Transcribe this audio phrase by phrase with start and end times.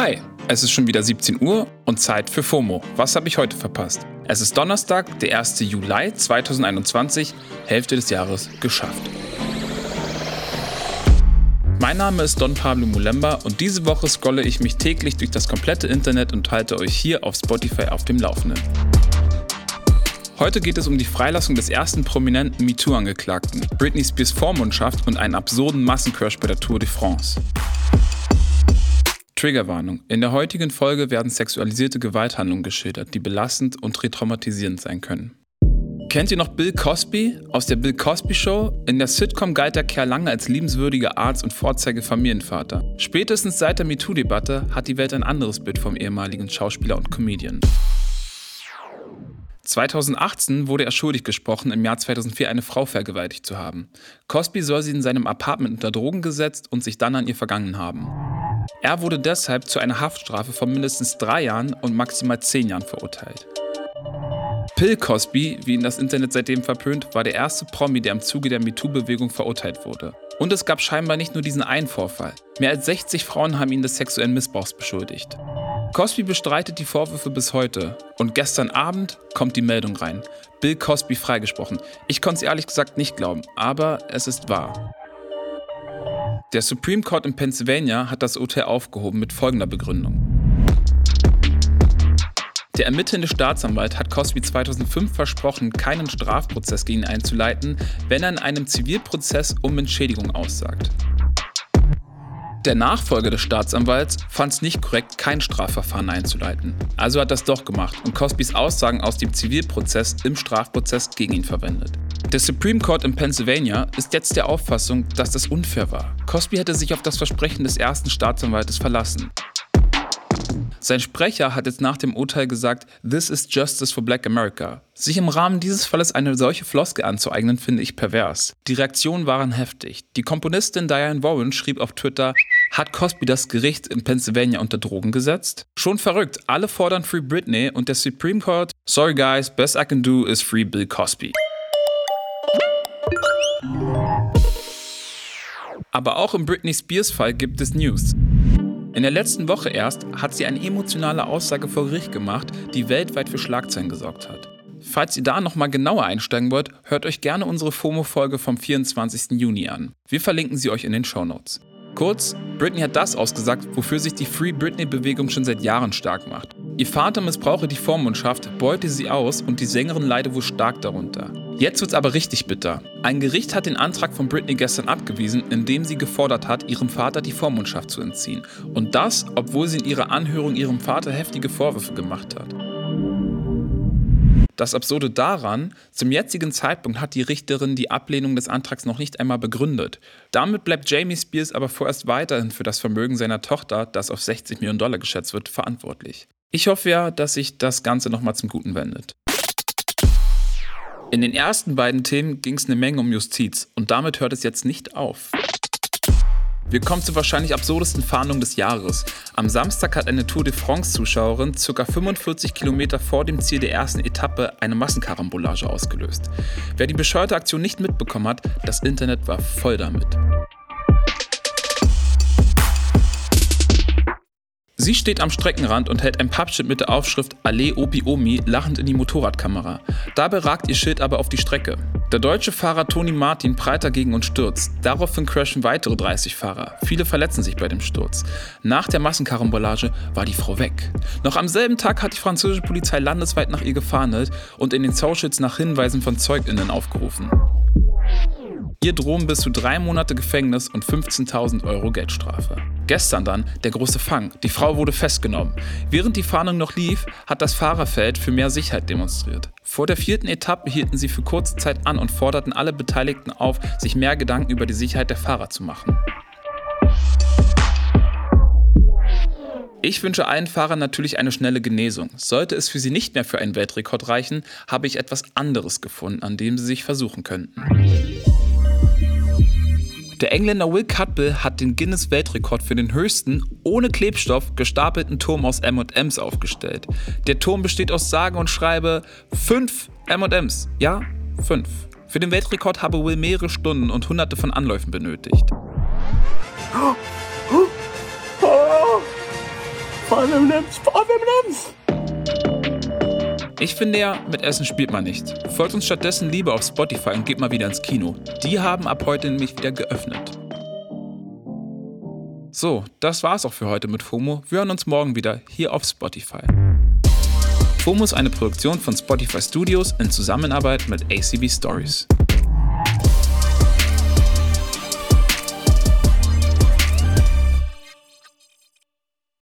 [0.00, 2.82] Hi, es ist schon wieder 17 Uhr und Zeit für FOMO.
[2.94, 4.06] Was habe ich heute verpasst?
[4.28, 5.58] Es ist Donnerstag, der 1.
[5.58, 7.34] Juli 2021,
[7.66, 9.02] Hälfte des Jahres geschafft.
[11.80, 15.48] Mein Name ist Don Pablo Mulemba und diese Woche scrolle ich mich täglich durch das
[15.48, 18.62] komplette Internet und halte euch hier auf Spotify auf dem Laufenden.
[20.38, 25.34] Heute geht es um die Freilassung des ersten prominenten MeToo-Angeklagten, Britney Spears Vormundschaft und einen
[25.34, 27.40] absurden Massencrash bei der Tour de France.
[29.38, 30.00] Triggerwarnung.
[30.08, 35.36] In der heutigen Folge werden sexualisierte Gewalthandlungen geschildert, die belastend und retraumatisierend sein können.
[36.10, 38.82] Kennt ihr noch Bill Cosby aus der Bill Cosby Show?
[38.86, 42.82] In der Sitcom galt der Kerl lange als liebenswürdiger Arzt und Vorzeige-Familienvater.
[42.96, 47.60] Spätestens seit der MeToo-Debatte hat die Welt ein anderes Bild vom ehemaligen Schauspieler und Comedian.
[49.62, 53.88] 2018 wurde er schuldig gesprochen, im Jahr 2004 eine Frau vergewaltigt zu haben.
[54.26, 57.76] Cosby soll sie in seinem Apartment unter Drogen gesetzt und sich dann an ihr vergangen
[57.76, 58.08] haben.
[58.82, 63.46] Er wurde deshalb zu einer Haftstrafe von mindestens drei Jahren und maximal zehn Jahren verurteilt.
[64.76, 68.48] Bill Cosby, wie ihn das Internet seitdem verpönt, war der erste Promi, der im Zuge
[68.48, 70.12] der MeToo-Bewegung verurteilt wurde.
[70.38, 72.32] Und es gab scheinbar nicht nur diesen einen Vorfall.
[72.60, 75.36] Mehr als 60 Frauen haben ihn des sexuellen Missbrauchs beschuldigt.
[75.94, 77.98] Cosby bestreitet die Vorwürfe bis heute.
[78.18, 80.22] Und gestern Abend kommt die Meldung rein.
[80.60, 81.78] Bill Cosby freigesprochen.
[82.06, 84.94] Ich konnte es ehrlich gesagt nicht glauben, aber es ist wahr.
[86.54, 90.18] Der Supreme Court in Pennsylvania hat das Urteil aufgehoben mit folgender Begründung.
[92.78, 97.76] Der ermittelnde Staatsanwalt hat Cosby 2005 versprochen, keinen Strafprozess gegen ihn einzuleiten,
[98.08, 100.90] wenn er in einem Zivilprozess um Entschädigung aussagt.
[102.64, 106.74] Der Nachfolger des Staatsanwalts fand es nicht korrekt, kein Strafverfahren einzuleiten.
[106.96, 111.44] Also hat es doch gemacht und Cosbys Aussagen aus dem Zivilprozess im Strafprozess gegen ihn
[111.44, 111.92] verwendet.
[112.32, 116.14] Der Supreme Court in Pennsylvania ist jetzt der Auffassung, dass das unfair war.
[116.26, 119.30] Cosby hätte sich auf das Versprechen des ersten Staatsanwaltes verlassen.
[120.78, 124.82] Sein Sprecher hat jetzt nach dem Urteil gesagt, This is justice for Black America.
[124.92, 128.52] Sich im Rahmen dieses Falles eine solche Floskel anzueignen, finde ich pervers.
[128.66, 130.04] Die Reaktionen waren heftig.
[130.14, 132.34] Die Komponistin Diane Warren schrieb auf Twitter,
[132.72, 135.66] hat Cosby das Gericht in Pennsylvania unter Drogen gesetzt?
[135.78, 140.02] Schon verrückt, alle fordern Free Britney und der Supreme Court, sorry guys, best I can
[140.02, 141.32] do is free Bill Cosby.
[145.98, 148.12] Aber auch im Britney Spears Fall gibt es News.
[148.94, 153.28] In der letzten Woche erst hat sie eine emotionale Aussage vor Gericht gemacht, die weltweit
[153.28, 154.48] für Schlagzeilen gesorgt hat.
[154.78, 159.40] Falls ihr da nochmal genauer einsteigen wollt, hört euch gerne unsere FOMO-Folge vom 24.
[159.40, 159.90] Juni an.
[160.06, 161.58] Wir verlinken sie euch in den Show Notes.
[161.96, 166.54] Kurz, Britney hat das ausgesagt, wofür sich die Free Britney-Bewegung schon seit Jahren stark macht.
[166.76, 171.32] Ihr Vater missbrauche die Vormundschaft, beute sie aus und die Sängerin leide wohl stark darunter.
[171.58, 172.84] Jetzt wird's aber richtig bitter.
[173.02, 177.20] Ein Gericht hat den Antrag von Britney gestern abgewiesen, indem sie gefordert hat, ihrem Vater
[177.20, 178.42] die Vormundschaft zu entziehen.
[178.74, 182.54] Und das, obwohl sie in ihrer Anhörung ihrem Vater heftige Vorwürfe gemacht hat.
[184.54, 189.18] Das Absurde daran, zum jetzigen Zeitpunkt hat die Richterin die Ablehnung des Antrags noch nicht
[189.18, 189.98] einmal begründet.
[190.30, 194.60] Damit bleibt Jamie Spears aber vorerst weiterhin für das Vermögen seiner Tochter, das auf 60
[194.60, 196.28] Millionen Dollar geschätzt wird, verantwortlich.
[196.52, 199.16] Ich hoffe ja, dass sich das Ganze nochmal zum Guten wendet.
[201.10, 204.42] In den ersten beiden Themen ging es eine Menge um Justiz und damit hört es
[204.42, 205.30] jetzt nicht auf.
[206.68, 209.06] Wir kommen zur wahrscheinlich absurdesten Fahndung des Jahres.
[209.34, 211.84] Am Samstag hat eine Tour de France-Zuschauerin ca.
[211.86, 216.28] 45 Kilometer vor dem Ziel der ersten Etappe eine Massenkarambolage ausgelöst.
[216.76, 220.06] Wer die bescheuerte Aktion nicht mitbekommen hat, das Internet war voll damit.
[224.88, 228.78] Sie steht am Streckenrand und hält ein Pappschild mit der Aufschrift Allee Opi Omi lachend
[228.78, 229.80] in die Motorradkamera.
[230.14, 231.76] Dabei ragt ihr Schild aber auf die Strecke.
[232.10, 234.72] Der deutsche Fahrer Toni Martin prallt dagegen und stürzt.
[234.80, 236.76] Daraufhin crashen weitere 30 Fahrer.
[236.86, 238.24] Viele verletzen sich bei dem Sturz.
[238.62, 240.90] Nach der Massenkarambolage war die Frau weg.
[241.22, 244.92] Noch am selben Tag hat die französische Polizei landesweit nach ihr gefahndet und in den
[244.92, 247.30] Socials nach Hinweisen von ZeugInnen aufgerufen.
[248.82, 252.56] Ihr drohen bis zu drei Monate Gefängnis und 15.000 Euro Geldstrafe.
[252.88, 254.32] Gestern dann der große Fang.
[254.42, 255.52] Die Frau wurde festgenommen.
[255.90, 259.50] Während die Fahndung noch lief, hat das Fahrerfeld für mehr Sicherheit demonstriert.
[259.62, 263.60] Vor der vierten Etappe hielten sie für kurze Zeit an und forderten alle Beteiligten auf,
[263.78, 265.98] sich mehr Gedanken über die Sicherheit der Fahrer zu machen.
[269.82, 272.08] Ich wünsche allen Fahrern natürlich eine schnelle Genesung.
[272.16, 276.22] Sollte es für sie nicht mehr für einen Weltrekord reichen, habe ich etwas anderes gefunden,
[276.22, 278.17] an dem sie sich versuchen könnten.
[280.20, 285.60] Der Engländer Will Cutbill hat den Guinness-Weltrekord für den höchsten, ohne Klebstoff, gestapelten Turm aus
[285.60, 286.88] M&M's aufgestellt.
[287.28, 290.68] Der Turm besteht aus sage und schreibe fünf M&M's.
[290.80, 291.02] Ja,
[291.40, 291.68] fünf.
[292.08, 295.44] Für den Weltrekord habe Will mehrere Stunden und hunderte von Anläufen benötigt.
[295.52, 296.96] Oh,
[297.52, 297.66] oh,
[298.42, 299.00] oh.
[300.08, 301.72] vor M&M's, vor M&M's.
[303.60, 305.34] Ich finde ja, mit Essen spielt man nicht.
[305.50, 308.14] Folgt uns stattdessen lieber auf Spotify und geht mal wieder ins Kino.
[308.44, 310.38] Die haben ab heute nämlich wieder geöffnet.
[312.52, 314.42] So, das war's auch für heute mit FOMO.
[314.48, 316.42] Wir hören uns morgen wieder hier auf Spotify.
[317.78, 322.06] FOMO ist eine Produktion von Spotify Studios in Zusammenarbeit mit ACB Stories.